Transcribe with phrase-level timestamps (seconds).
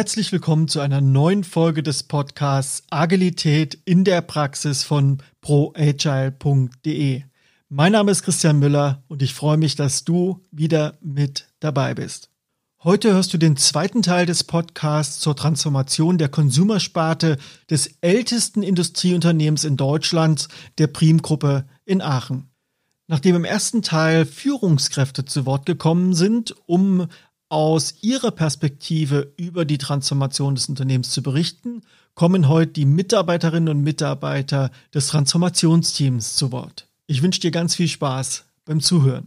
[0.00, 7.22] Herzlich willkommen zu einer neuen Folge des Podcasts Agilität in der Praxis von proagile.de.
[7.68, 12.30] Mein Name ist Christian Müller und ich freue mich, dass du wieder mit dabei bist.
[12.82, 17.36] Heute hörst du den zweiten Teil des Podcasts zur Transformation der Konsumersparte
[17.68, 22.48] des ältesten Industrieunternehmens in Deutschland, der Primgruppe in Aachen.
[23.06, 27.08] Nachdem im ersten Teil Führungskräfte zu Wort gekommen sind, um
[27.50, 31.82] aus ihrer Perspektive über die Transformation des Unternehmens zu berichten,
[32.14, 36.86] kommen heute die Mitarbeiterinnen und Mitarbeiter des Transformationsteams zu Wort.
[37.06, 39.26] Ich wünsche dir ganz viel Spaß beim Zuhören.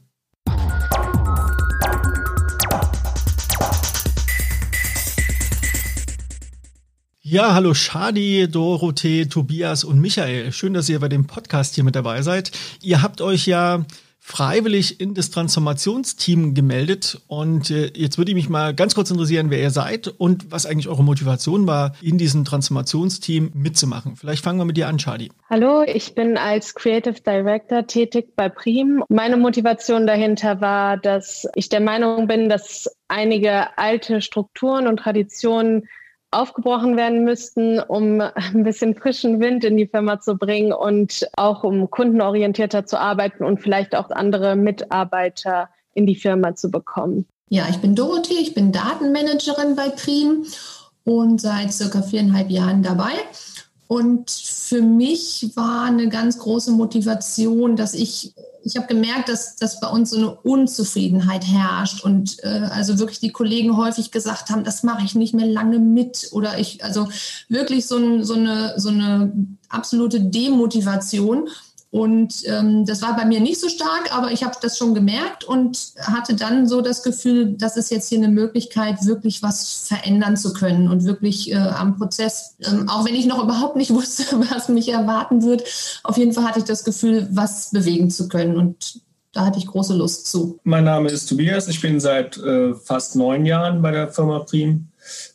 [7.26, 10.54] Ja, hallo Shadi, Dorothee, Tobias und Michael.
[10.54, 12.52] Schön, dass ihr bei dem Podcast hier mit dabei seid.
[12.82, 13.86] Ihr habt euch ja
[14.26, 19.50] freiwillig in das Transformationsteam gemeldet und äh, jetzt würde ich mich mal ganz kurz interessieren,
[19.50, 24.16] wer ihr seid und was eigentlich eure Motivation war, in diesem Transformationsteam mitzumachen.
[24.16, 25.30] Vielleicht fangen wir mit dir an, Shadi.
[25.50, 29.04] Hallo, ich bin als Creative Director tätig bei Prim.
[29.10, 35.90] Meine Motivation dahinter war, dass ich der Meinung bin, dass einige alte Strukturen und Traditionen
[36.34, 41.64] aufgebrochen werden müssten, um ein bisschen frischen Wind in die Firma zu bringen und auch
[41.64, 47.26] um kundenorientierter zu arbeiten und vielleicht auch andere Mitarbeiter in die Firma zu bekommen.
[47.50, 50.46] Ja, ich bin Dorothee, ich bin Datenmanagerin bei Prim
[51.04, 53.12] und seit circa viereinhalb Jahren dabei.
[53.88, 58.34] Und für mich war eine ganz große Motivation, dass ich,
[58.66, 63.20] ich habe gemerkt, dass, dass bei uns so eine Unzufriedenheit herrscht und äh, also wirklich
[63.20, 67.10] die Kollegen häufig gesagt haben, das mache ich nicht mehr lange mit oder ich, also
[67.50, 69.32] wirklich so, ein, so, eine, so eine
[69.70, 71.50] absolute Demotivation.
[71.94, 75.44] Und ähm, das war bei mir nicht so stark, aber ich habe das schon gemerkt
[75.44, 80.36] und hatte dann so das Gefühl, das ist jetzt hier eine Möglichkeit, wirklich was verändern
[80.36, 84.24] zu können und wirklich äh, am Prozess, ähm, auch wenn ich noch überhaupt nicht wusste,
[84.50, 85.66] was mich erwarten wird,
[86.04, 88.58] auf jeden Fall hatte ich das Gefühl, was bewegen zu können.
[88.58, 89.02] Und
[89.32, 90.60] da hatte ich große Lust zu.
[90.64, 94.88] Mein Name ist Tobias, ich bin seit äh, fast neun Jahren bei der Firma Prim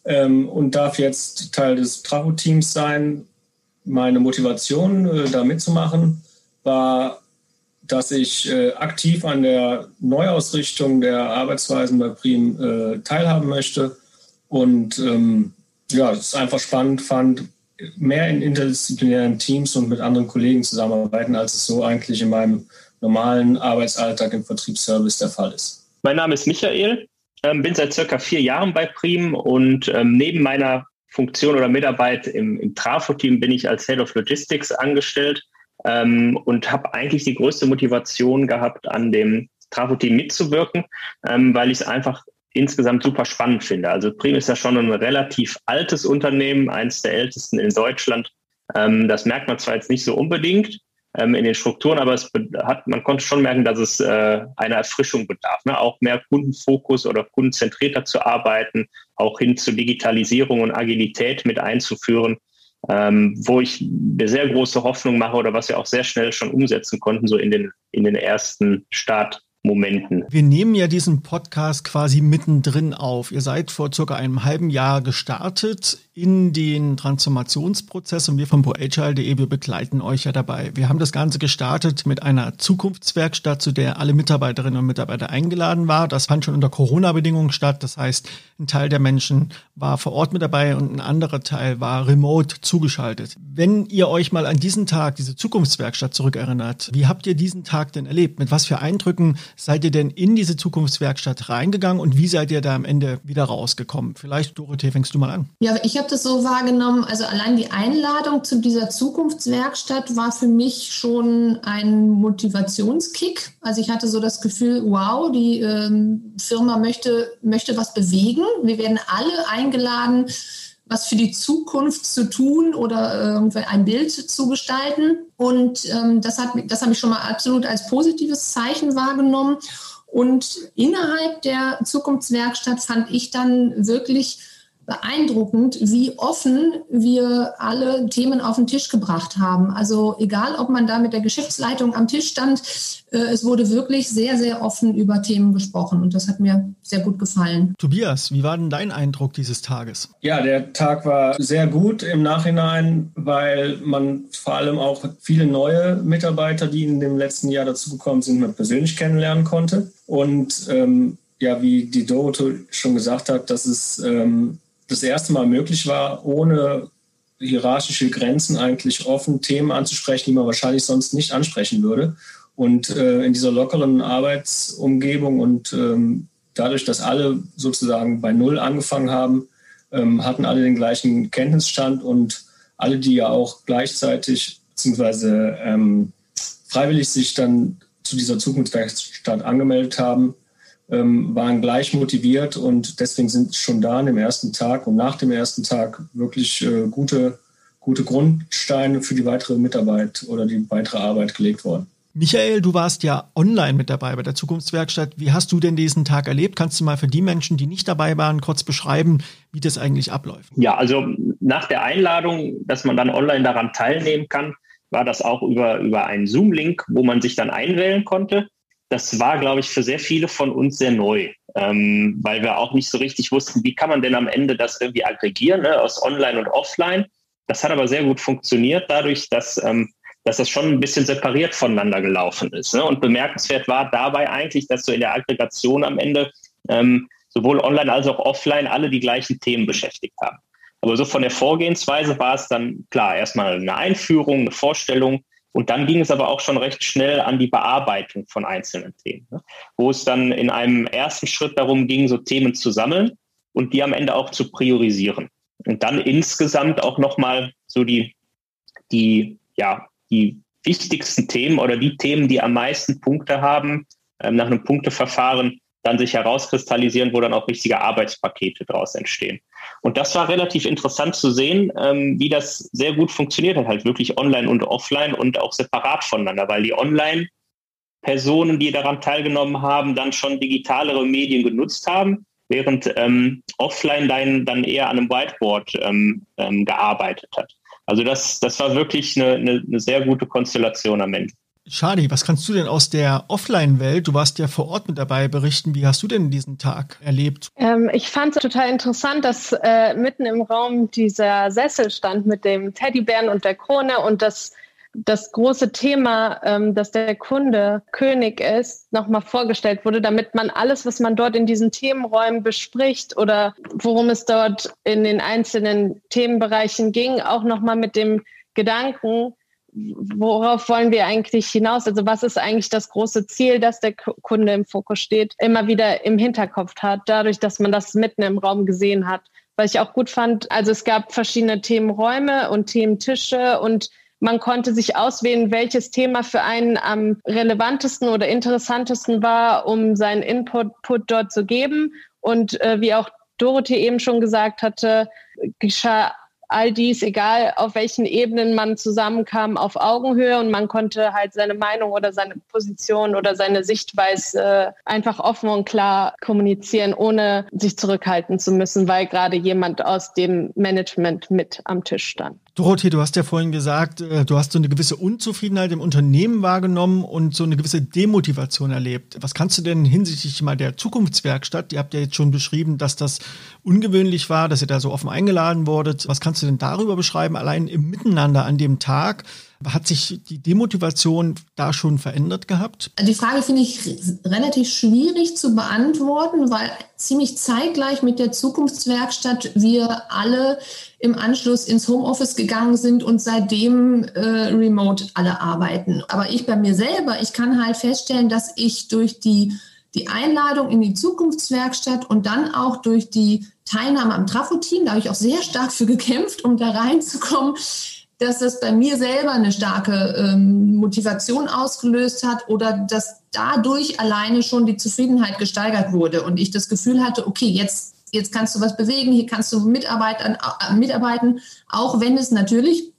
[0.04, 3.28] ähm, und darf jetzt Teil des Trafo-Teams sein.
[3.84, 6.24] Meine Motivation, äh, da mitzumachen,
[6.68, 7.22] war,
[7.82, 13.96] dass ich äh, aktiv an der Neuausrichtung der Arbeitsweisen bei Prim äh, teilhaben möchte
[14.48, 15.54] und ähm,
[15.90, 17.44] ja, es einfach spannend fand,
[17.96, 22.66] mehr in interdisziplinären Teams und mit anderen Kollegen zusammenarbeiten, als es so eigentlich in meinem
[23.00, 25.86] normalen Arbeitsalltag im Vertriebsservice der Fall ist.
[26.02, 27.08] Mein Name ist Michael,
[27.44, 32.26] ähm, bin seit circa vier Jahren bei Prim und ähm, neben meiner Funktion oder Mitarbeit
[32.26, 35.42] im, im Trafo-Team bin ich als Head of Logistics angestellt
[35.84, 40.84] ähm, und habe eigentlich die größte Motivation gehabt, an dem Trafo-Team mitzuwirken,
[41.28, 43.90] ähm, weil ich es einfach insgesamt super spannend finde.
[43.90, 48.30] Also Prim ist ja schon ein relativ altes Unternehmen, eines der ältesten in Deutschland.
[48.74, 50.78] Ähm, das merkt man zwar jetzt nicht so unbedingt
[51.16, 52.30] ähm, in den Strukturen, aber es
[52.64, 55.64] hat, man konnte schon merken, dass es äh, einer Erfrischung bedarf.
[55.64, 55.78] Ne?
[55.78, 58.86] Auch mehr Kundenfokus oder kundenzentrierter zu arbeiten,
[59.16, 62.38] auch hin zu Digitalisierung und Agilität mit einzuführen
[62.88, 66.50] ähm, wo ich eine sehr große Hoffnung mache oder was wir auch sehr schnell schon
[66.50, 70.24] umsetzen konnten, so in den, in den ersten Start, Momenten.
[70.30, 73.32] Wir nehmen ja diesen Podcast quasi mittendrin auf.
[73.32, 79.38] Ihr seid vor circa einem halben Jahr gestartet in den Transformationsprozess und wir von ProAgile.de,
[79.38, 80.72] wir begleiten euch ja dabei.
[80.74, 85.86] Wir haben das Ganze gestartet mit einer Zukunftswerkstatt, zu der alle Mitarbeiterinnen und Mitarbeiter eingeladen
[85.86, 86.08] war.
[86.08, 87.82] Das fand schon unter Corona-Bedingungen statt.
[87.82, 91.78] Das heißt, ein Teil der Menschen war vor Ort mit dabei und ein anderer Teil
[91.78, 93.36] war remote zugeschaltet.
[93.38, 97.92] Wenn ihr euch mal an diesen Tag, diese Zukunftswerkstatt zurückerinnert, wie habt ihr diesen Tag
[97.92, 98.38] denn erlebt?
[98.38, 102.60] Mit was für Eindrücken seid ihr denn in diese Zukunftswerkstatt reingegangen und wie seid ihr
[102.60, 104.14] da am Ende wieder rausgekommen?
[104.16, 105.48] Vielleicht, Dorothee, fängst du mal an.
[105.60, 110.48] Ja, ich habe das so wahrgenommen, also allein die Einladung zu dieser Zukunftswerkstatt war für
[110.48, 113.52] mich schon ein Motivationskick.
[113.60, 118.42] Also ich hatte so das Gefühl, wow, die ähm, Firma möchte, möchte was bewegen.
[118.62, 120.26] Wir werden alle eingeladen,
[120.88, 125.18] was für die Zukunft zu tun oder äh, ein Bild zu gestalten.
[125.36, 129.58] Und ähm, das, hat, das habe ich schon mal absolut als positives Zeichen wahrgenommen.
[130.06, 134.38] Und innerhalb der Zukunftswerkstatt fand ich dann wirklich
[134.88, 139.70] beeindruckend, wie offen wir alle Themen auf den Tisch gebracht haben.
[139.70, 142.62] Also egal, ob man da mit der Geschäftsleitung am Tisch stand,
[143.10, 147.00] äh, es wurde wirklich sehr, sehr offen über Themen gesprochen und das hat mir sehr
[147.00, 147.74] gut gefallen.
[147.76, 150.08] Tobias, wie war denn dein Eindruck dieses Tages?
[150.22, 155.96] Ja, der Tag war sehr gut im Nachhinein, weil man vor allem auch viele neue
[155.96, 159.92] Mitarbeiter, die in dem letzten Jahr dazugekommen sind, man persönlich kennenlernen konnte.
[160.06, 164.58] Und ähm, ja, wie die Dorothee schon gesagt hat, dass es ähm,
[164.88, 166.90] das erste Mal möglich war, ohne
[167.38, 172.16] hierarchische Grenzen eigentlich offen Themen anzusprechen, die man wahrscheinlich sonst nicht ansprechen würde.
[172.56, 179.10] Und äh, in dieser lockeren Arbeitsumgebung und ähm, dadurch, dass alle sozusagen bei Null angefangen
[179.10, 179.48] haben,
[179.92, 182.42] ähm, hatten alle den gleichen Kenntnisstand und
[182.76, 185.54] alle, die ja auch gleichzeitig bzw.
[185.62, 186.12] Ähm,
[186.66, 190.34] freiwillig sich dann zu dieser Zukunftswerkstatt angemeldet haben,
[190.90, 195.16] ähm, waren gleich motiviert und deswegen sind schon da an dem ersten Tag und nach
[195.16, 197.38] dem ersten Tag wirklich äh, gute,
[197.80, 201.86] gute Grundsteine für die weitere Mitarbeit oder die weitere Arbeit gelegt worden.
[202.14, 205.12] Michael, du warst ja online mit dabei bei der Zukunftswerkstatt.
[205.16, 206.56] Wie hast du denn diesen Tag erlebt?
[206.56, 209.18] Kannst du mal für die Menschen, die nicht dabei waren, kurz beschreiben,
[209.52, 210.50] wie das eigentlich abläuft?
[210.56, 211.06] Ja, also
[211.38, 214.54] nach der Einladung, dass man dann online daran teilnehmen kann,
[214.90, 218.48] war das auch über, über einen Zoom-Link, wo man sich dann einwählen konnte
[218.88, 222.72] das war, glaube ich, für sehr viele von uns sehr neu, ähm, weil wir auch
[222.72, 226.02] nicht so richtig wussten, wie kann man denn am Ende das irgendwie aggregieren ne, aus
[226.02, 227.06] Online und Offline.
[227.46, 229.92] Das hat aber sehr gut funktioniert, dadurch, dass, ähm,
[230.24, 232.74] dass das schon ein bisschen separiert voneinander gelaufen ist.
[232.74, 232.84] Ne?
[232.84, 236.30] Und bemerkenswert war dabei eigentlich, dass so in der Aggregation am Ende
[236.68, 240.38] ähm, sowohl online als auch offline alle die gleichen Themen beschäftigt haben.
[240.80, 245.70] Aber so von der Vorgehensweise war es dann klar, erstmal eine Einführung, eine Vorstellung, und
[245.70, 249.42] dann ging es aber auch schon recht schnell an die Bearbeitung von einzelnen Themen, ne?
[249.76, 253.12] wo es dann in einem ersten Schritt darum ging, so Themen zu sammeln
[253.52, 255.28] und die am Ende auch zu priorisieren.
[255.66, 258.14] Und dann insgesamt auch nochmal so die,
[258.92, 263.86] die, ja, die wichtigsten Themen oder die Themen, die am meisten Punkte haben,
[264.20, 269.40] ähm, nach einem Punkteverfahren dann sich herauskristallisieren, wo dann auch richtige Arbeitspakete daraus entstehen.
[269.80, 273.84] Und das war relativ interessant zu sehen, ähm, wie das sehr gut funktioniert hat, halt
[273.84, 277.28] wirklich online und offline und auch separat voneinander, weil die online
[278.02, 284.44] Personen, die daran teilgenommen haben, dann schon digitalere Medien genutzt haben, während ähm, offline dann,
[284.44, 287.52] dann eher an einem Whiteboard ähm, ähm, gearbeitet hat.
[287.86, 291.32] Also das, das war wirklich eine, eine, eine sehr gute Konstellation am Ende.
[291.68, 295.28] Shadi, was kannst du denn aus der Offline-Welt, du warst ja vor Ort mit dabei,
[295.28, 295.74] berichten?
[295.74, 297.48] Wie hast du denn diesen Tag erlebt?
[297.56, 302.44] Ähm, ich fand es total interessant, dass äh, mitten im Raum dieser Sessel stand mit
[302.44, 304.52] dem Teddybären und der Krone und das,
[304.94, 310.86] das große Thema, ähm, dass der Kunde König ist, nochmal vorgestellt wurde, damit man alles,
[310.86, 316.92] was man dort in diesen Themenräumen bespricht oder worum es dort in den einzelnen Themenbereichen
[316.92, 319.34] ging, auch nochmal mit dem Gedanken,
[320.16, 321.86] worauf wollen wir eigentlich hinaus?
[321.86, 326.04] Also was ist eigentlich das große Ziel, dass der Kunde im Fokus steht, immer wieder
[326.04, 329.22] im Hinterkopf hat, dadurch, dass man das mitten im Raum gesehen hat.
[329.56, 333.90] Was ich auch gut fand, also es gab verschiedene Themenräume und Thementische und
[334.20, 340.22] man konnte sich auswählen, welches Thema für einen am relevantesten oder interessantesten war, um seinen
[340.22, 340.72] Input
[341.06, 341.92] dort zu geben.
[342.20, 345.08] Und äh, wie auch Dorothee eben schon gesagt hatte,
[345.60, 346.14] geschah
[346.48, 351.54] all dies, egal auf welchen Ebenen man zusammenkam, auf Augenhöhe und man konnte halt seine
[351.54, 357.76] Meinung oder seine Position oder seine Sichtweise äh, einfach offen und klar kommunizieren, ohne sich
[357.76, 362.38] zurückhalten zu müssen, weil gerade jemand aus dem Management mit am Tisch stand.
[362.58, 366.42] Dorothee, du hast ja vorhin gesagt, äh, du hast so eine gewisse Unzufriedenheit im Unternehmen
[366.42, 369.16] wahrgenommen und so eine gewisse Demotivation erlebt.
[369.20, 372.96] Was kannst du denn hinsichtlich mal der Zukunftswerkstatt, ihr habt ja jetzt schon beschrieben, dass
[372.96, 373.20] das
[373.62, 376.08] ungewöhnlich war, dass ihr da so offen eingeladen wurdet.
[376.08, 379.22] Was kannst du denn darüber beschreiben, allein im Miteinander an dem Tag?
[379.66, 382.92] Hat sich die Demotivation da schon verändert gehabt?
[383.02, 383.80] Die Frage finde ich
[384.24, 390.60] relativ schwierig zu beantworten, weil ziemlich zeitgleich mit der Zukunftswerkstatt wir alle
[391.00, 396.04] im Anschluss ins Homeoffice gegangen sind und seitdem äh, remote alle arbeiten.
[396.06, 399.54] Aber ich bei mir selber, ich kann halt feststellen, dass ich durch die,
[399.96, 405.00] die Einladung in die Zukunftswerkstatt und dann auch durch die Teilnahme am Trafo-Team, da habe
[405.00, 407.56] ich auch sehr stark für gekämpft, um da reinzukommen,
[408.18, 414.42] dass das bei mir selber eine starke ähm, Motivation ausgelöst hat oder dass dadurch alleine
[414.42, 418.60] schon die Zufriedenheit gesteigert wurde und ich das Gefühl hatte, okay, jetzt, jetzt kannst du
[418.60, 422.92] was bewegen, hier kannst du mitarbeiten, äh, mitarbeiten auch wenn es natürlich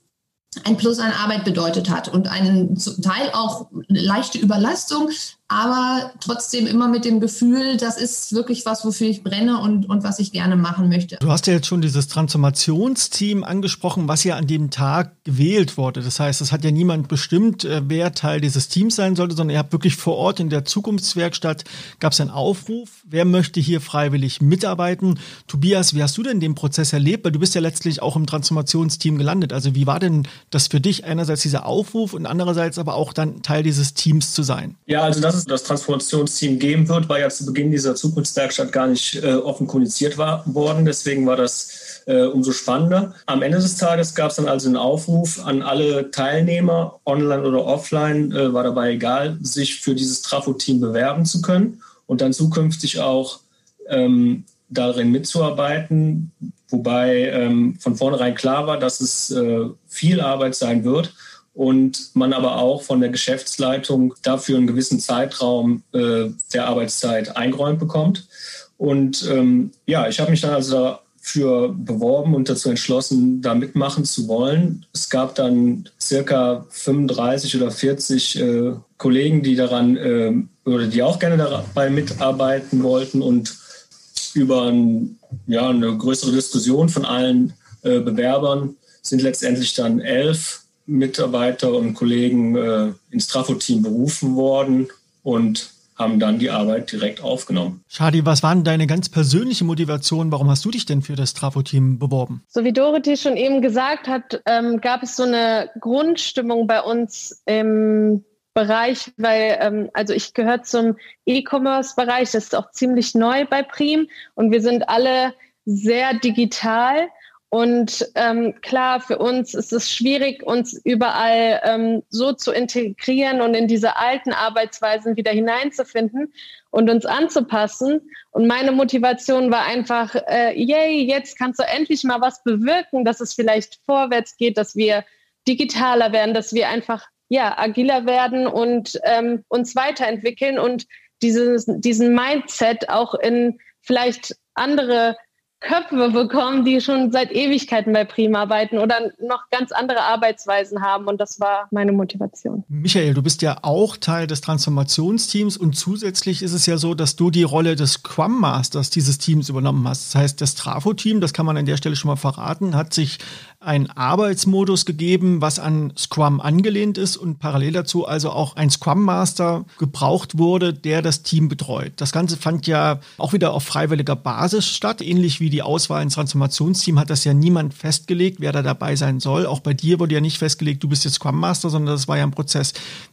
[0.64, 5.10] ein Plus an Arbeit bedeutet hat und einen zum Teil auch leichte Überlastung,
[5.50, 10.04] aber trotzdem immer mit dem Gefühl, das ist wirklich was, wofür ich brenne und, und
[10.04, 11.16] was ich gerne machen möchte.
[11.16, 16.02] Du hast ja jetzt schon dieses Transformationsteam angesprochen, was ja an dem Tag gewählt wurde.
[16.02, 19.54] Das heißt, es hat ja niemand bestimmt, äh, wer Teil dieses Teams sein sollte, sondern
[19.54, 21.64] ihr habt wirklich vor Ort in der Zukunftswerkstatt
[21.98, 25.18] gab es einen Aufruf, wer möchte hier freiwillig mitarbeiten.
[25.48, 27.24] Tobias, wie hast du denn den Prozess erlebt?
[27.24, 29.52] Weil du bist ja letztlich auch im Transformationsteam gelandet.
[29.52, 33.42] Also wie war denn das für dich einerseits dieser Aufruf und andererseits aber auch dann
[33.42, 34.76] Teil dieses Teams zu sein?
[34.86, 38.86] Ja, also das es das Transformationsteam geben wird, war ja zu Beginn dieser Zukunftswerkstatt gar
[38.86, 40.84] nicht äh, offen kommuniziert war, worden.
[40.84, 43.14] Deswegen war das äh, umso spannender.
[43.26, 47.64] Am Ende des Tages gab es dann also einen Aufruf an alle Teilnehmer, online oder
[47.64, 53.00] offline, äh, war dabei egal, sich für dieses Trafo-Team bewerben zu können und dann zukünftig
[53.00, 53.40] auch
[53.88, 56.32] ähm, darin mitzuarbeiten,
[56.68, 61.12] wobei ähm, von vornherein klar war, dass es äh, viel Arbeit sein wird
[61.60, 67.78] und man aber auch von der Geschäftsleitung dafür einen gewissen Zeitraum äh, der Arbeitszeit eingeräumt
[67.78, 68.26] bekommt.
[68.78, 74.06] Und ähm, ja, ich habe mich dann also dafür beworben und dazu entschlossen, da mitmachen
[74.06, 74.86] zu wollen.
[74.94, 80.32] Es gab dann circa 35 oder 40 äh, Kollegen, die daran äh,
[80.64, 83.54] oder die auch gerne dabei mitarbeiten wollten und
[84.32, 87.52] über ein, ja, eine größere Diskussion von allen
[87.82, 94.88] äh, Bewerbern sind letztendlich dann elf Mitarbeiter und Kollegen äh, ins Trafo-Team berufen worden
[95.22, 97.84] und haben dann die Arbeit direkt aufgenommen.
[97.86, 100.32] Shadi, was waren deine ganz persönliche Motivation?
[100.32, 102.42] Warum hast du dich denn für das Trafo-Team beworben?
[102.48, 107.42] So wie Dorothee schon eben gesagt hat, ähm, gab es so eine Grundstimmung bei uns
[107.44, 113.62] im Bereich, weil ähm, also ich gehöre zum E-Commerce-Bereich, das ist auch ziemlich neu bei
[113.62, 115.34] Prim und wir sind alle
[115.66, 117.08] sehr digital.
[117.52, 123.54] Und ähm, klar, für uns ist es schwierig, uns überall ähm, so zu integrieren und
[123.54, 126.32] in diese alten Arbeitsweisen wieder hineinzufinden
[126.70, 128.08] und uns anzupassen.
[128.30, 133.20] Und meine Motivation war einfach, äh, yay, jetzt kannst du endlich mal was bewirken, dass
[133.20, 135.04] es vielleicht vorwärts geht, dass wir
[135.48, 140.86] digitaler werden, dass wir einfach ja, agiler werden und ähm, uns weiterentwickeln und
[141.20, 145.16] dieses, diesen Mindset auch in vielleicht andere
[145.60, 151.06] Köpfe bekommen, die schon seit Ewigkeiten bei Prima arbeiten oder noch ganz andere Arbeitsweisen haben.
[151.06, 152.64] Und das war meine Motivation.
[152.68, 157.16] Michael, du bist ja auch Teil des Transformationsteams und zusätzlich ist es ja so, dass
[157.16, 160.14] du die Rolle des Scrum Masters dieses Teams übernommen hast.
[160.14, 163.18] Das heißt, das Trafo-Team, das kann man an der Stelle schon mal verraten, hat sich
[163.60, 169.04] ein Arbeitsmodus gegeben, was an Scrum angelehnt ist und parallel dazu also auch ein Scrum
[169.04, 171.92] Master gebraucht wurde, der das Team betreut.
[171.96, 176.14] Das Ganze fand ja auch wieder auf freiwilliger Basis statt, ähnlich wie die Auswahl ins
[176.14, 179.46] Transformationsteam hat das ja niemand festgelegt, wer da dabei sein soll.
[179.46, 182.16] Auch bei dir wurde ja nicht festgelegt, du bist jetzt Scrum Master, sondern das war
[182.16, 182.72] ja ein Prozess.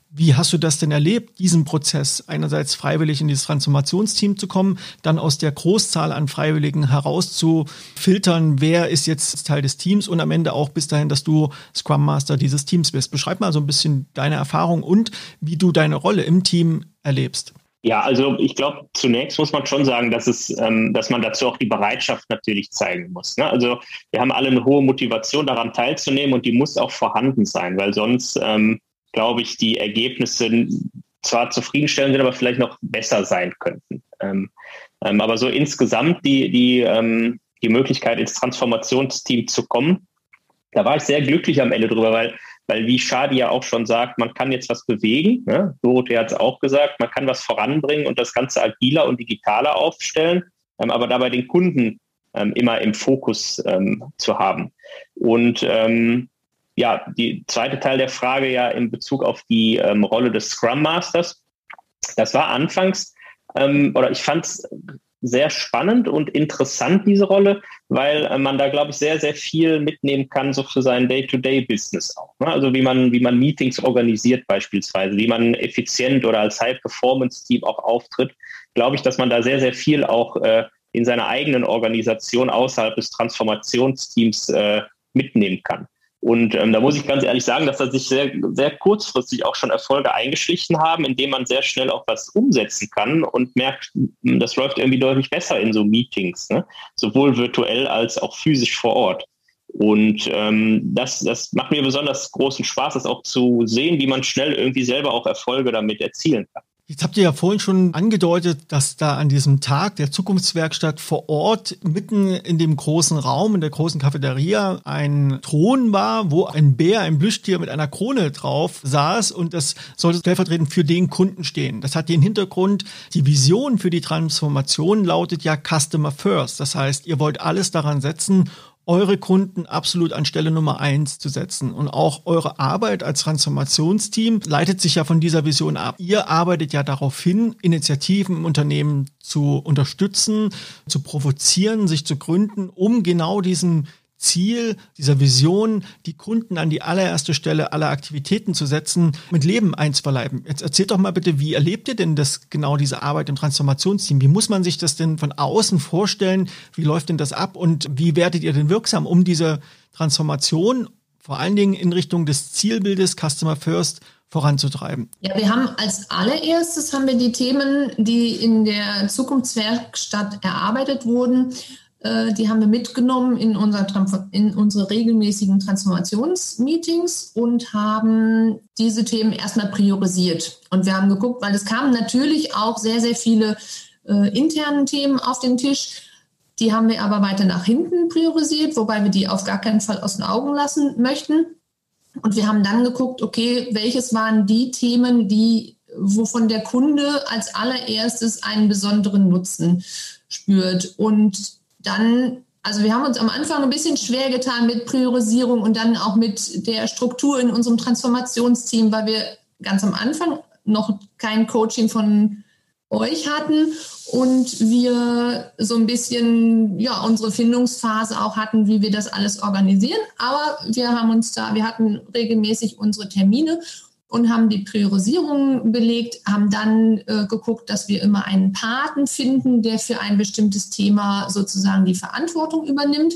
[0.10, 4.80] Wie hast du das denn erlebt, diesen Prozess, einerseits freiwillig in dieses Transformationsteam zu kommen,
[5.02, 10.32] dann aus der Großzahl an Freiwilligen herauszufiltern, wer ist jetzt Teil des Teams und am
[10.32, 13.12] Ende auch bis dahin, dass du Scrum Master dieses Teams bist?
[13.12, 17.54] Beschreib mal so ein bisschen deine Erfahrung und wie du deine Rolle im Team erlebst.
[17.84, 21.48] Ja, also ich glaube, zunächst muss man schon sagen, dass es, ähm, dass man dazu
[21.48, 23.38] auch die Bereitschaft natürlich zeigen muss.
[23.38, 23.50] Ne?
[23.50, 23.80] Also
[24.12, 27.94] wir haben alle eine hohe Motivation daran teilzunehmen und die muss auch vorhanden sein, weil
[27.94, 28.80] sonst ähm,
[29.14, 30.68] glaube ich, die Ergebnisse
[31.22, 34.04] zwar zufriedenstellend sind, aber vielleicht noch besser sein könnten.
[34.20, 34.50] Ähm,
[35.04, 40.08] ähm, aber so insgesamt die, die, ähm, die Möglichkeit, ins Transformationsteam zu kommen,
[40.72, 43.86] da war ich sehr glücklich am Ende drüber, weil, weil wie Shadi ja auch schon
[43.86, 45.44] sagt, man kann jetzt was bewegen.
[45.46, 45.76] Ne?
[45.82, 49.76] Dorothee hat es auch gesagt, man kann was voranbringen und das Ganze agiler und digitaler
[49.76, 50.44] aufstellen,
[50.80, 52.00] ähm, aber dabei den Kunden
[52.34, 54.72] ähm, immer im Fokus ähm, zu haben.
[55.16, 56.30] Und ähm,
[56.76, 60.82] ja, die zweite Teil der Frage ja in Bezug auf die ähm, Rolle des Scrum
[60.82, 61.44] Masters.
[62.16, 63.16] Das war anfangs,
[63.56, 64.70] ähm, oder ich fand es
[65.22, 69.80] sehr spannend und interessant, diese Rolle, weil äh, man da, glaube ich, sehr, sehr viel
[69.80, 72.36] mitnehmen kann, so für sein Day-to-Day-Business auch.
[72.40, 72.48] Ne?
[72.48, 77.80] Also wie man, wie man Meetings organisiert beispielsweise, wie man effizient oder als High-Performance-Team auch
[77.80, 78.36] auftritt,
[78.76, 82.96] glaube ich, dass man da sehr, sehr viel auch äh, in seiner eigenen Organisation außerhalb
[82.96, 84.82] des Transformationsteams äh,
[85.14, 85.88] mitnehmen kann.
[86.28, 89.56] Und ähm, da muss ich ganz ehrlich sagen, dass da sich sehr, sehr kurzfristig auch
[89.56, 94.38] schon Erfolge eingeschlichen haben, indem man sehr schnell auch was umsetzen kann und merkt, hm,
[94.38, 96.66] das läuft irgendwie deutlich besser in so Meetings, ne?
[96.98, 99.24] sowohl virtuell als auch physisch vor Ort.
[99.68, 104.22] Und ähm, das, das macht mir besonders großen Spaß, das auch zu sehen, wie man
[104.22, 106.64] schnell irgendwie selber auch Erfolge damit erzielen kann.
[106.90, 111.28] Jetzt habt ihr ja vorhin schon angedeutet, dass da an diesem Tag der Zukunftswerkstatt vor
[111.28, 116.78] Ort mitten in dem großen Raum, in der großen Cafeteria, ein Thron war, wo ein
[116.78, 121.44] Bär, ein Plüschtier mit einer Krone drauf saß und das sollte stellvertretend für den Kunden
[121.44, 121.82] stehen.
[121.82, 126.62] Das hat den Hintergrund, die Vision für die Transformation lautet ja Customer First.
[126.62, 128.50] Das heißt, ihr wollt alles daran setzen,
[128.88, 131.74] eure Kunden absolut an Stelle Nummer eins zu setzen.
[131.74, 135.96] Und auch eure Arbeit als Transformationsteam leitet sich ja von dieser Vision ab.
[136.00, 140.50] Ihr arbeitet ja darauf hin, Initiativen im Unternehmen zu unterstützen,
[140.88, 143.88] zu provozieren, sich zu gründen, um genau diesen
[144.18, 149.76] Ziel, dieser Vision, die Kunden an die allererste Stelle aller Aktivitäten zu setzen, mit Leben
[149.76, 150.44] einzuverleiben.
[150.48, 154.20] Jetzt erzählt doch mal bitte, wie erlebt ihr denn das genau diese Arbeit im Transformationsteam?
[154.22, 156.50] Wie muss man sich das denn von außen vorstellen?
[156.74, 159.60] Wie läuft denn das ab und wie werdet ihr denn wirksam, um diese
[159.94, 165.10] Transformation vor allen Dingen in Richtung des Zielbildes Customer First voranzutreiben?
[165.22, 171.54] Ja, wir haben als allererstes haben wir die Themen, die in der Zukunftswerkstatt erarbeitet wurden,
[172.34, 173.88] die haben wir mitgenommen in, unser,
[174.32, 180.60] in unsere regelmäßigen Transformationsmeetings und haben diese Themen erstmal priorisiert.
[180.70, 183.58] Und wir haben geguckt, weil es kamen natürlich auch sehr, sehr viele
[184.08, 186.04] äh, internen Themen auf den Tisch.
[186.60, 190.02] Die haben wir aber weiter nach hinten priorisiert, wobei wir die auf gar keinen Fall
[190.02, 191.46] aus den Augen lassen möchten.
[192.22, 197.54] Und wir haben dann geguckt, okay, welches waren die Themen, die, wovon der Kunde als
[197.54, 199.84] allererstes einen besonderen Nutzen
[200.28, 200.96] spürt.
[200.98, 201.57] Und
[201.88, 205.98] dann, also wir haben uns am Anfang ein bisschen schwer getan mit Priorisierung und dann
[205.98, 209.24] auch mit der Struktur in unserem Transformationsteam, weil wir
[209.62, 212.44] ganz am Anfang noch kein Coaching von
[212.90, 213.74] euch hatten
[214.12, 220.00] und wir so ein bisschen ja unsere Findungsphase auch hatten, wie wir das alles organisieren.
[220.18, 223.60] Aber wir haben uns da, wir hatten regelmäßig unsere Termine
[224.10, 229.62] und haben die Priorisierung belegt, haben dann äh, geguckt, dass wir immer einen Paten finden,
[229.62, 233.14] der für ein bestimmtes Thema sozusagen die Verantwortung übernimmt.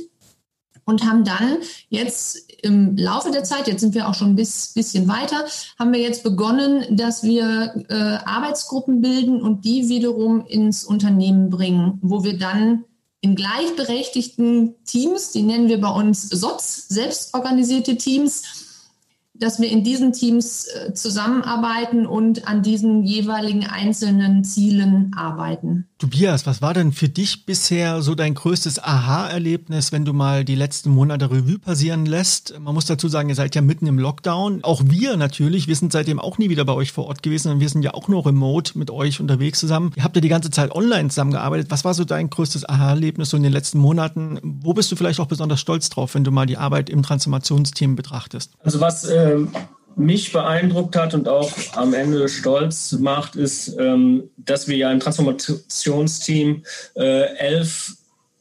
[0.84, 1.58] Und haben dann
[1.90, 5.46] jetzt im Laufe der Zeit, jetzt sind wir auch schon ein bisschen weiter,
[5.78, 7.94] haben wir jetzt begonnen, dass wir äh,
[8.26, 12.84] Arbeitsgruppen bilden und die wiederum ins Unternehmen bringen, wo wir dann
[13.22, 18.61] in gleichberechtigten Teams, die nennen wir bei uns SOTS, selbstorganisierte Teams,
[19.42, 25.90] dass wir in diesen Teams äh, zusammenarbeiten und an diesen jeweiligen einzelnen Zielen arbeiten.
[26.02, 30.56] Tobias, was war denn für dich bisher so dein größtes Aha-Erlebnis, wenn du mal die
[30.56, 32.60] letzten Monate Revue passieren lässt?
[32.60, 34.64] Man muss dazu sagen, ihr seid ja mitten im Lockdown.
[34.64, 37.60] Auch wir natürlich, wir sind seitdem auch nie wieder bei euch vor Ort gewesen und
[37.60, 39.92] wir sind ja auch nur remote mit euch unterwegs zusammen.
[39.96, 41.70] Ihr habt ja die ganze Zeit online zusammengearbeitet.
[41.70, 44.40] Was war so dein größtes Aha-Erlebnis so in den letzten Monaten?
[44.42, 47.96] Wo bist du vielleicht auch besonders stolz drauf, wenn du mal die Arbeit im Transformationsteam
[47.96, 48.54] betrachtest?
[48.64, 49.38] Also was äh,
[49.96, 55.00] mich beeindruckt hat und auch am Ende stolz macht, ist, ähm, dass wir ja im
[55.00, 56.64] Transformationsteam
[56.96, 57.96] äh, elf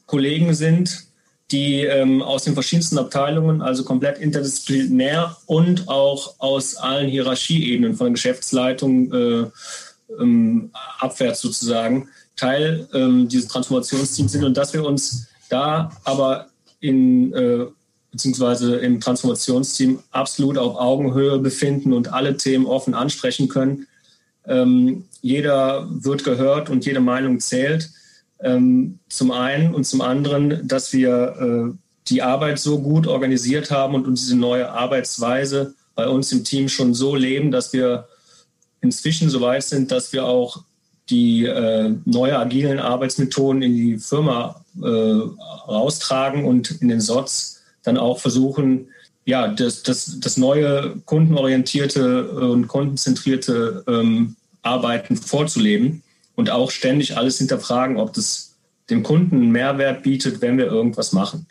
[0.05, 1.05] Kollegen sind,
[1.51, 8.13] die ähm, aus den verschiedensten Abteilungen, also komplett interdisziplinär und auch aus allen Hierarchieebenen von
[8.13, 9.45] Geschäftsleitung äh,
[10.19, 12.87] ähm, abwärts sozusagen Teil
[13.27, 16.47] dieses Transformationsteams sind und dass wir uns da aber
[16.79, 17.67] in äh,
[18.11, 23.87] beziehungsweise im Transformationsteam absolut auf Augenhöhe befinden und alle Themen offen ansprechen können.
[24.45, 27.89] Ähm, jeder wird gehört und jede Meinung zählt.
[28.41, 31.77] Ähm, zum einen und zum anderen, dass wir äh,
[32.09, 36.93] die Arbeit so gut organisiert haben und diese neue Arbeitsweise bei uns im Team schon
[36.93, 38.07] so leben, dass wir
[38.81, 40.63] inzwischen so weit sind, dass wir auch
[41.09, 47.50] die äh, neue agilen Arbeitsmethoden in die Firma äh, raustragen und in den SOTS
[47.83, 48.87] dann auch versuchen,
[49.25, 56.03] ja, das, das, das neue kundenorientierte und kundenzentrierte ähm, Arbeiten vorzuleben
[56.35, 58.55] und auch ständig alles hinterfragen, ob das
[58.89, 61.45] dem Kunden einen Mehrwert bietet, wenn wir irgendwas machen.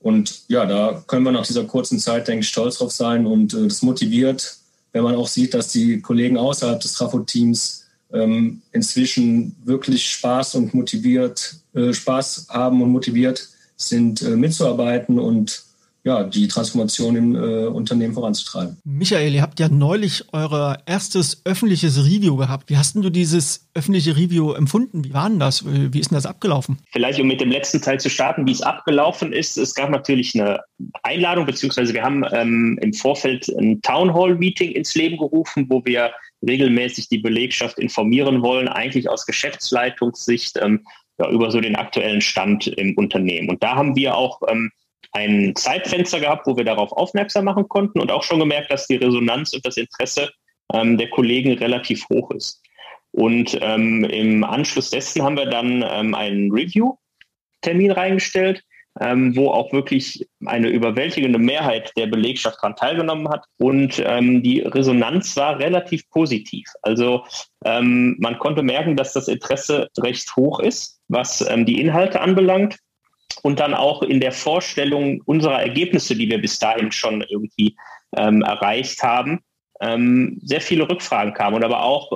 [0.00, 3.52] Und ja, da können wir nach dieser kurzen Zeit, denke ich, stolz drauf sein und
[3.54, 4.56] äh, das motiviert,
[4.92, 10.72] wenn man auch sieht, dass die Kollegen außerhalb des Trafo-Teams ähm, inzwischen wirklich Spaß und
[10.72, 13.48] motiviert, äh, Spaß haben und motiviert
[13.78, 15.62] sind, äh, mitzuarbeiten und
[16.04, 18.78] ja, die Transformation im äh, Unternehmen voranzutreiben.
[18.84, 22.70] Michael, ihr habt ja neulich euer erstes öffentliches Review gehabt.
[22.70, 25.04] Wie hast denn du dieses öffentliche Review empfunden?
[25.04, 25.64] Wie war denn das?
[25.66, 26.78] Wie ist denn das abgelaufen?
[26.92, 29.58] Vielleicht, um mit dem letzten Teil zu starten, wie es abgelaufen ist.
[29.58, 30.60] Es gab natürlich eine
[31.02, 35.84] Einladung, beziehungsweise wir haben ähm, im Vorfeld ein Town Hall Meeting ins Leben gerufen, wo
[35.84, 36.12] wir
[36.46, 40.86] regelmäßig die Belegschaft informieren wollen, eigentlich aus Geschäftsleitungssicht ähm,
[41.18, 43.48] ja, über so den aktuellen Stand im Unternehmen.
[43.48, 44.70] Und da haben wir auch ähm,
[45.12, 48.96] ein Zeitfenster gehabt, wo wir darauf aufmerksam machen konnten und auch schon gemerkt, dass die
[48.96, 50.30] Resonanz und das Interesse
[50.72, 52.62] ähm, der Kollegen relativ hoch ist.
[53.10, 58.62] Und ähm, im Anschluss dessen haben wir dann ähm, einen Review-Termin reingestellt,
[59.00, 63.44] ähm, wo auch wirklich eine überwältigende Mehrheit der Belegschaft daran teilgenommen hat.
[63.58, 66.66] Und ähm, die Resonanz war relativ positiv.
[66.82, 67.24] Also
[67.64, 72.78] ähm, man konnte merken, dass das Interesse recht hoch ist, was ähm, die Inhalte anbelangt
[73.42, 77.76] und dann auch in der Vorstellung unserer Ergebnisse, die wir bis dahin schon irgendwie
[78.16, 79.40] ähm, erreicht haben,
[79.80, 82.10] ähm, sehr viele Rückfragen kamen und aber auch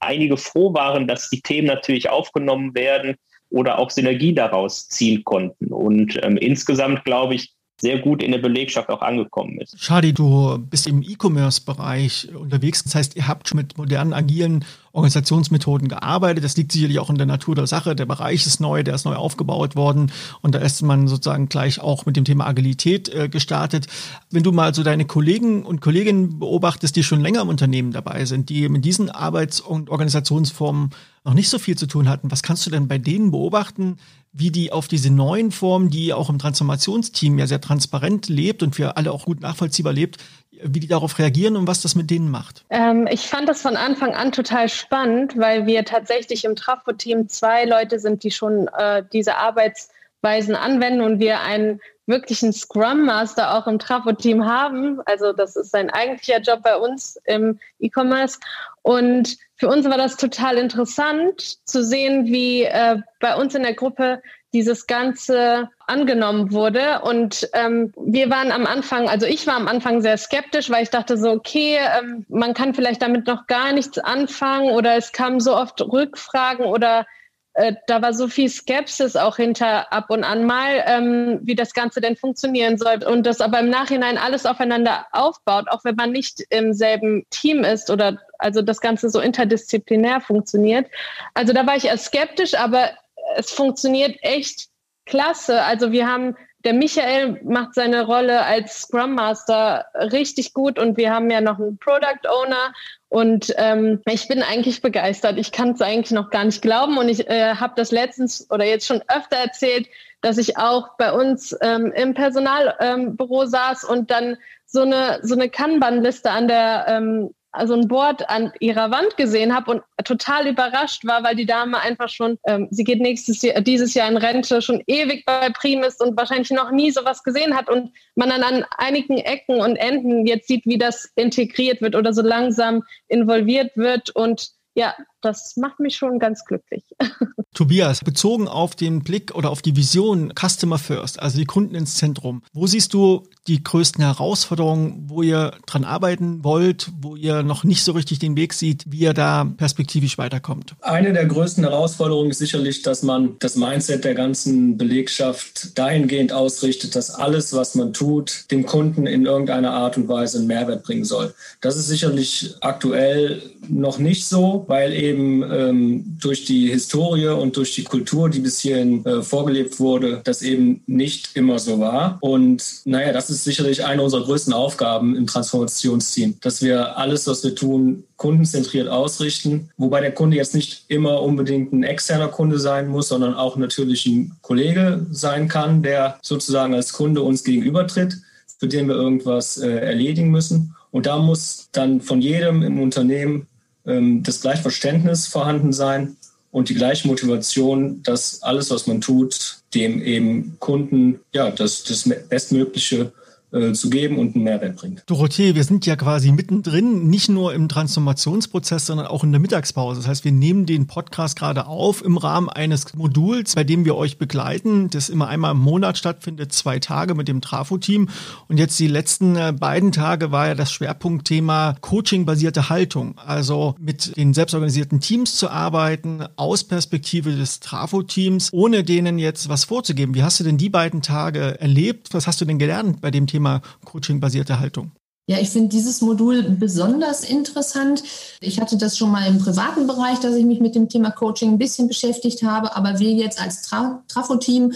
[0.00, 3.14] einige froh waren, dass die Themen natürlich aufgenommen werden
[3.54, 5.72] oder auch Synergie daraus ziehen konnten.
[5.72, 9.80] Und ähm, insgesamt, glaube ich, sehr gut in der Belegschaft auch angekommen ist.
[9.82, 12.82] Shadi, du bist im E-Commerce-Bereich unterwegs.
[12.84, 16.44] Das heißt, ihr habt schon mit modernen, agilen Organisationsmethoden gearbeitet.
[16.44, 17.96] Das liegt sicherlich auch in der Natur der Sache.
[17.96, 21.80] Der Bereich ist neu, der ist neu aufgebaut worden und da ist man sozusagen gleich
[21.80, 23.88] auch mit dem Thema Agilität äh, gestartet.
[24.30, 28.24] Wenn du mal so deine Kollegen und Kolleginnen beobachtest, die schon länger im Unternehmen dabei
[28.24, 30.90] sind, die mit diesen Arbeits- und Organisationsformen
[31.24, 33.96] noch nicht so viel zu tun hatten, was kannst du denn bei denen beobachten,
[34.32, 38.74] wie die auf diese neuen Formen, die auch im Transformationsteam ja sehr transparent lebt und
[38.74, 40.18] für alle auch gut nachvollziehbar lebt,
[40.62, 42.64] wie die darauf reagieren und was das mit denen macht?
[42.70, 47.64] Ähm, ich fand das von Anfang an total spannend, weil wir tatsächlich im Trafo-Team zwei
[47.64, 53.66] Leute sind, die schon äh, diese Arbeitsweisen anwenden und wir einen wirklichen Scrum Master auch
[53.66, 55.00] im Trafo-Team haben.
[55.06, 58.38] Also das ist sein eigentlicher Job bei uns im E-Commerce.
[58.82, 63.74] Und für uns war das total interessant zu sehen, wie äh, bei uns in der
[63.74, 64.20] Gruppe
[64.52, 67.00] dieses Ganze angenommen wurde.
[67.02, 70.90] Und ähm, wir waren am Anfang, also ich war am Anfang sehr skeptisch, weil ich
[70.90, 75.40] dachte so, okay, ähm, man kann vielleicht damit noch gar nichts anfangen oder es kamen
[75.40, 77.06] so oft Rückfragen oder
[77.54, 81.72] äh, da war so viel Skepsis auch hinter ab und an mal, ähm, wie das
[81.72, 83.04] Ganze denn funktionieren soll.
[83.04, 87.62] Und das aber im Nachhinein alles aufeinander aufbaut, auch wenn man nicht im selben Team
[87.62, 90.88] ist oder also das Ganze so interdisziplinär funktioniert.
[91.34, 92.90] Also da war ich erst skeptisch, aber
[93.36, 94.68] es funktioniert echt
[95.06, 95.62] klasse.
[95.62, 101.12] Also wir haben, der Michael macht seine Rolle als Scrum Master richtig gut und wir
[101.12, 102.72] haben ja noch einen Product Owner
[103.08, 105.38] und ähm, ich bin eigentlich begeistert.
[105.38, 108.64] Ich kann es eigentlich noch gar nicht glauben und ich äh, habe das letztens oder
[108.64, 109.88] jetzt schon öfter erzählt,
[110.22, 115.34] dass ich auch bei uns ähm, im Personalbüro ähm, saß und dann so eine so
[115.34, 120.48] eine Kanban-Liste an der ähm, also ein Board an ihrer Wand gesehen habe und total
[120.48, 124.16] überrascht war, weil die Dame einfach schon, ähm, sie geht nächstes Jahr, dieses Jahr in
[124.16, 128.28] Rente, schon ewig bei Prim ist und wahrscheinlich noch nie sowas gesehen hat und man
[128.28, 132.82] dann an einigen Ecken und Enden jetzt sieht, wie das integriert wird oder so langsam
[133.08, 136.84] involviert wird und ja, das macht mich schon ganz glücklich.
[137.54, 141.94] Tobias, bezogen auf den Blick oder auf die Vision Customer First, also die Kunden ins
[141.94, 147.62] Zentrum, wo siehst du die größten Herausforderungen, wo ihr dran arbeiten wollt, wo ihr noch
[147.62, 150.74] nicht so richtig den Weg seht, wie ihr da perspektivisch weiterkommt?
[150.80, 156.96] Eine der größten Herausforderungen ist sicherlich, dass man das Mindset der ganzen Belegschaft dahingehend ausrichtet,
[156.96, 161.04] dass alles, was man tut, dem Kunden in irgendeiner Art und Weise einen Mehrwert bringen
[161.04, 161.34] soll.
[161.60, 167.74] Das ist sicherlich aktuell noch nicht so, weil eben ähm, durch die Historie und durch
[167.74, 172.18] die Kultur, die bis hierhin äh, vorgelebt wurde, das eben nicht immer so war.
[172.20, 177.44] Und naja, das ist sicherlich eine unserer größten Aufgaben im Transformationsteam, dass wir alles, was
[177.44, 182.88] wir tun, kundenzentriert ausrichten, wobei der Kunde jetzt nicht immer unbedingt ein externer Kunde sein
[182.88, 188.16] muss, sondern auch natürlich ein Kollege sein kann, der sozusagen als Kunde uns gegenübertritt,
[188.58, 190.74] für den wir irgendwas äh, erledigen müssen.
[190.90, 193.48] Und da muss dann von jedem im Unternehmen
[193.84, 196.16] das gleiche Verständnis vorhanden sein
[196.50, 202.08] und die gleiche Motivation, dass alles, was man tut, dem eben Kunden ja das, das
[202.28, 203.12] Bestmögliche
[203.54, 205.04] äh, zu geben und einen Mehrwert bringt.
[205.06, 210.00] Dorothee, wir sind ja quasi mittendrin, nicht nur im Transformationsprozess, sondern auch in der Mittagspause.
[210.00, 213.94] Das heißt, wir nehmen den Podcast gerade auf im Rahmen eines Moduls, bei dem wir
[213.94, 218.08] euch begleiten, das immer einmal im Monat stattfindet, zwei Tage mit dem Trafo-Team.
[218.48, 223.14] Und jetzt die letzten äh, beiden Tage war ja das Schwerpunktthema Coaching-basierte Haltung.
[223.24, 229.62] Also mit den selbstorganisierten Teams zu arbeiten, aus Perspektive des Trafo-Teams, ohne denen jetzt was
[229.62, 230.16] vorzugeben.
[230.16, 232.08] Wie hast du denn die beiden Tage erlebt?
[232.10, 233.43] Was hast du denn gelernt bei dem Thema?
[233.44, 234.92] Thema Coaching-basierte Haltung?
[235.26, 238.02] Ja, ich finde dieses Modul besonders interessant.
[238.40, 241.52] Ich hatte das schon mal im privaten Bereich, dass ich mich mit dem Thema Coaching
[241.52, 244.74] ein bisschen beschäftigt habe, aber wir jetzt als Tra Trafo-Team,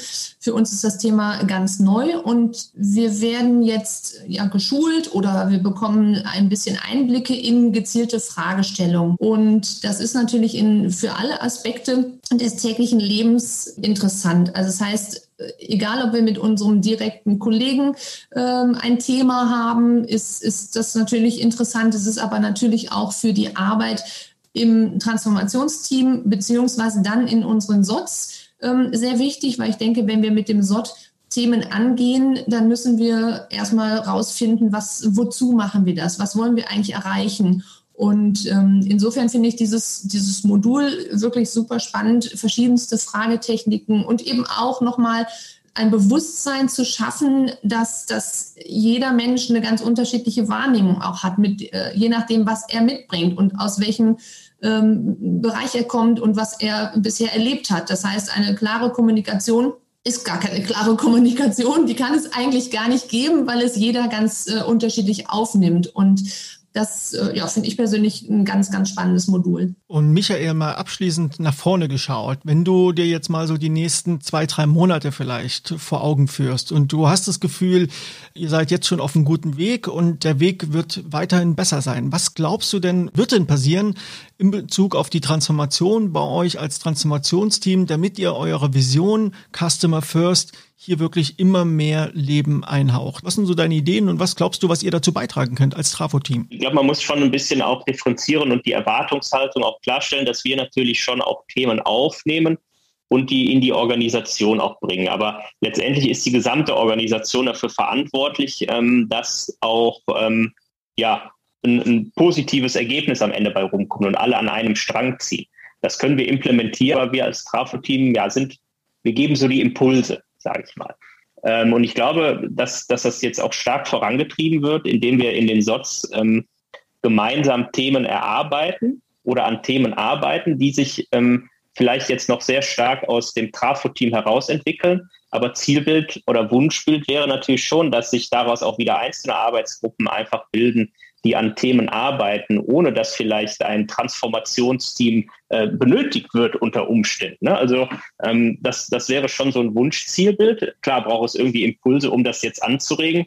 [0.49, 5.59] für uns ist das Thema ganz neu und wir werden jetzt ja geschult oder wir
[5.59, 9.17] bekommen ein bisschen Einblicke in gezielte Fragestellungen.
[9.19, 14.57] Und das ist natürlich in, für alle Aspekte des täglichen Lebens interessant.
[14.57, 17.95] Also das heißt, egal ob wir mit unserem direkten Kollegen
[18.35, 21.95] ähm, ein Thema haben, ist, ist das natürlich interessant.
[21.95, 24.03] Es ist aber natürlich auch für die Arbeit
[24.55, 30.31] im Transformationsteam beziehungsweise dann in unseren SOTs ähm, sehr wichtig, weil ich denke, wenn wir
[30.31, 30.95] mit dem SOT
[31.31, 36.19] Themen angehen, dann müssen wir erstmal rausfinden, was, wozu machen wir das?
[36.19, 37.65] Was wollen wir eigentlich erreichen?
[37.93, 44.47] Und ähm, insofern finde ich dieses, dieses Modul wirklich super spannend, verschiedenste Fragetechniken und eben
[44.47, 45.27] auch nochmal
[45.75, 51.73] ein Bewusstsein zu schaffen, dass, dass jeder Mensch eine ganz unterschiedliche Wahrnehmung auch hat, mit,
[51.73, 54.19] äh, je nachdem, was er mitbringt und aus welchem
[54.63, 57.91] ähm, Bereich er kommt und was er bisher erlebt hat.
[57.91, 59.73] Das heißt, eine klare Kommunikation
[60.05, 61.87] ist gar keine klare Kommunikation.
[61.87, 65.89] Die kann es eigentlich gar nicht geben, weil es jeder ganz äh, unterschiedlich aufnimmt.
[65.89, 66.23] Und
[66.79, 69.75] das äh, ja, finde ich persönlich ein ganz, ganz spannendes Modul.
[69.89, 72.39] Und Michael, mal abschließend nach vorne geschaut.
[72.45, 76.71] Wenn du dir jetzt mal so die nächsten zwei, drei Monate vielleicht vor Augen führst
[76.71, 77.89] und du hast das Gefühl,
[78.35, 82.13] ihr seid jetzt schon auf einem guten Weg und der Weg wird weiterhin besser sein.
[82.13, 83.95] Was glaubst du denn, wird denn passieren
[84.39, 90.53] in Bezug auf die Transformation bei euch als Transformationsteam, damit ihr eure Vision Customer First
[90.81, 93.25] hier wirklich immer mehr Leben einhaucht.
[93.25, 95.91] Was sind so deine Ideen und was glaubst du, was ihr dazu beitragen könnt als
[95.91, 96.47] Trafo-Team?
[96.51, 100.45] Ich glaube, man muss schon ein bisschen auch differenzieren und die Erwartungshaltung auch klarstellen, dass
[100.45, 102.59] wir natürlich schon auch Themen aufnehmen
[103.09, 105.09] und die in die Organisation auch bringen.
[105.09, 110.55] Aber letztendlich ist die gesamte Organisation dafür verantwortlich, ähm, dass auch ähm,
[110.97, 111.33] ja,
[111.65, 115.47] ein, ein positives Ergebnis am Ende bei rumkommt und alle an einem Strang ziehen.
[115.81, 118.59] Das können wir implementieren, aber wir als Trafo-Team ja, sind,
[119.03, 120.95] wir geben so die Impulse sage ich mal.
[121.45, 125.47] Ähm, und ich glaube, dass, dass das jetzt auch stark vorangetrieben wird, indem wir in
[125.47, 126.47] den SOTs ähm,
[127.03, 133.09] gemeinsam Themen erarbeiten oder an Themen arbeiten, die sich ähm, vielleicht jetzt noch sehr stark
[133.09, 135.09] aus dem Trafo-Team herausentwickeln.
[135.31, 140.47] Aber Zielbild oder Wunschbild wäre natürlich schon, dass sich daraus auch wieder einzelne Arbeitsgruppen einfach
[140.51, 140.93] bilden,
[141.29, 147.45] die an Themen arbeiten, ohne dass vielleicht ein Transformationsteam äh, benötigt wird unter Umständen.
[147.45, 147.55] Ne?
[147.55, 147.87] Also
[148.23, 150.77] ähm, das, das wäre schon so ein Wunschzielbild.
[150.81, 153.27] Klar braucht es irgendwie Impulse, um das jetzt anzuregen,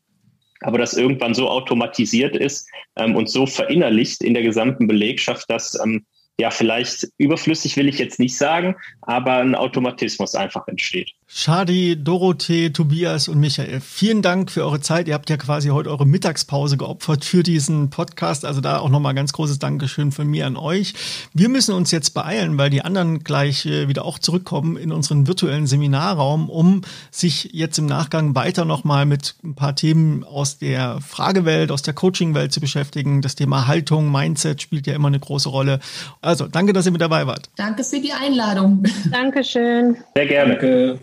[0.62, 5.80] aber das irgendwann so automatisiert ist ähm, und so verinnerlicht in der gesamten Belegschaft, dass
[5.84, 6.04] ähm,
[6.40, 11.12] ja, vielleicht überflüssig will ich jetzt nicht sagen, aber ein Automatismus einfach entsteht.
[11.34, 15.08] Shadi, Dorothee, Tobias und Michael, vielen Dank für eure Zeit.
[15.08, 18.44] Ihr habt ja quasi heute eure Mittagspause geopfert für diesen Podcast.
[18.44, 20.94] Also da auch nochmal ganz großes Dankeschön von mir an euch.
[21.34, 25.26] Wir müssen uns jetzt beeilen, weil die anderen gleich äh, wieder auch zurückkommen in unseren
[25.26, 31.00] virtuellen Seminarraum, um sich jetzt im Nachgang weiter nochmal mit ein paar Themen aus der
[31.00, 33.22] Fragewelt, aus der Coachingwelt zu beschäftigen.
[33.22, 35.80] Das Thema Haltung, Mindset spielt ja immer eine große Rolle.
[36.20, 37.50] Also danke, dass ihr mit dabei wart.
[37.56, 38.84] Danke für die Einladung.
[39.10, 39.96] Dankeschön.
[40.14, 40.56] Sehr gerne.
[40.56, 41.00] Danke.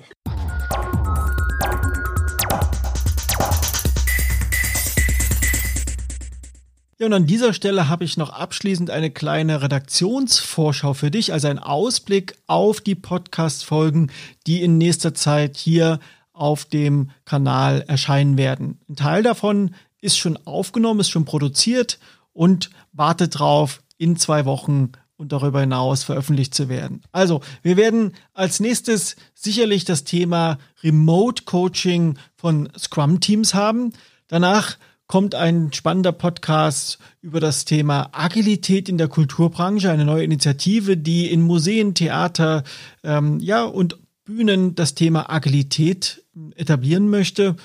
[7.01, 11.47] Ja, und an dieser Stelle habe ich noch abschließend eine kleine Redaktionsvorschau für dich, also
[11.47, 14.11] ein Ausblick auf die Podcast-Folgen,
[14.49, 16.01] die in nächster Zeit hier
[16.33, 18.81] auf dem Kanal erscheinen werden.
[18.89, 22.01] Ein Teil davon ist schon aufgenommen, ist schon produziert
[22.33, 27.03] und wartet drauf, in zwei Wochen und darüber hinaus veröffentlicht zu werden.
[27.13, 33.93] Also, wir werden als nächstes sicherlich das Thema Remote Coaching von Scrum Teams haben.
[34.27, 34.79] Danach
[35.09, 41.33] kommt ein spannender Podcast über das Thema Agilität in der Kulturbranche, eine neue Initiative, die
[41.33, 42.63] in Museen, Theater,
[43.03, 46.23] ähm, ja und Bühnen das Thema Agilität
[46.55, 47.57] etablieren möchte.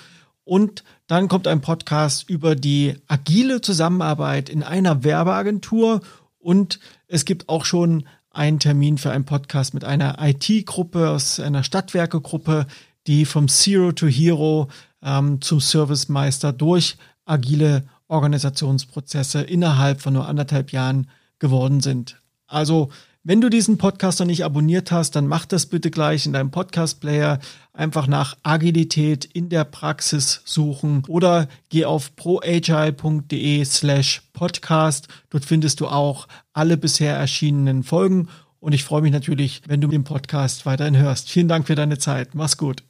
[0.46, 6.00] Und dann kommt ein Podcast über die agile Zusammenarbeit in einer Werbeagentur
[6.40, 11.64] und es gibt auch schon einen Termin für einen Podcast mit einer IT-Gruppe aus einer
[11.64, 12.68] Stadtwerke-Gruppe,
[13.06, 14.70] die vom Zero to Hero
[15.02, 21.08] ähm, zum Servicemeister durch agile Organisationsprozesse innerhalb von nur anderthalb Jahren
[21.40, 22.18] geworden sind.
[22.48, 22.90] Also,
[23.26, 26.52] wenn du diesen Podcast noch nicht abonniert hast, dann mach das bitte gleich in deinem
[26.52, 27.40] Podcast-Player.
[27.72, 35.08] Einfach nach Agilität in der Praxis suchen oder geh auf proagile.de slash podcast.
[35.30, 38.28] Dort findest du auch alle bisher erschienenen Folgen
[38.60, 41.30] und ich freue mich natürlich, wenn du den Podcast weiterhin hörst.
[41.30, 42.36] Vielen Dank für deine Zeit.
[42.36, 42.84] Mach's gut.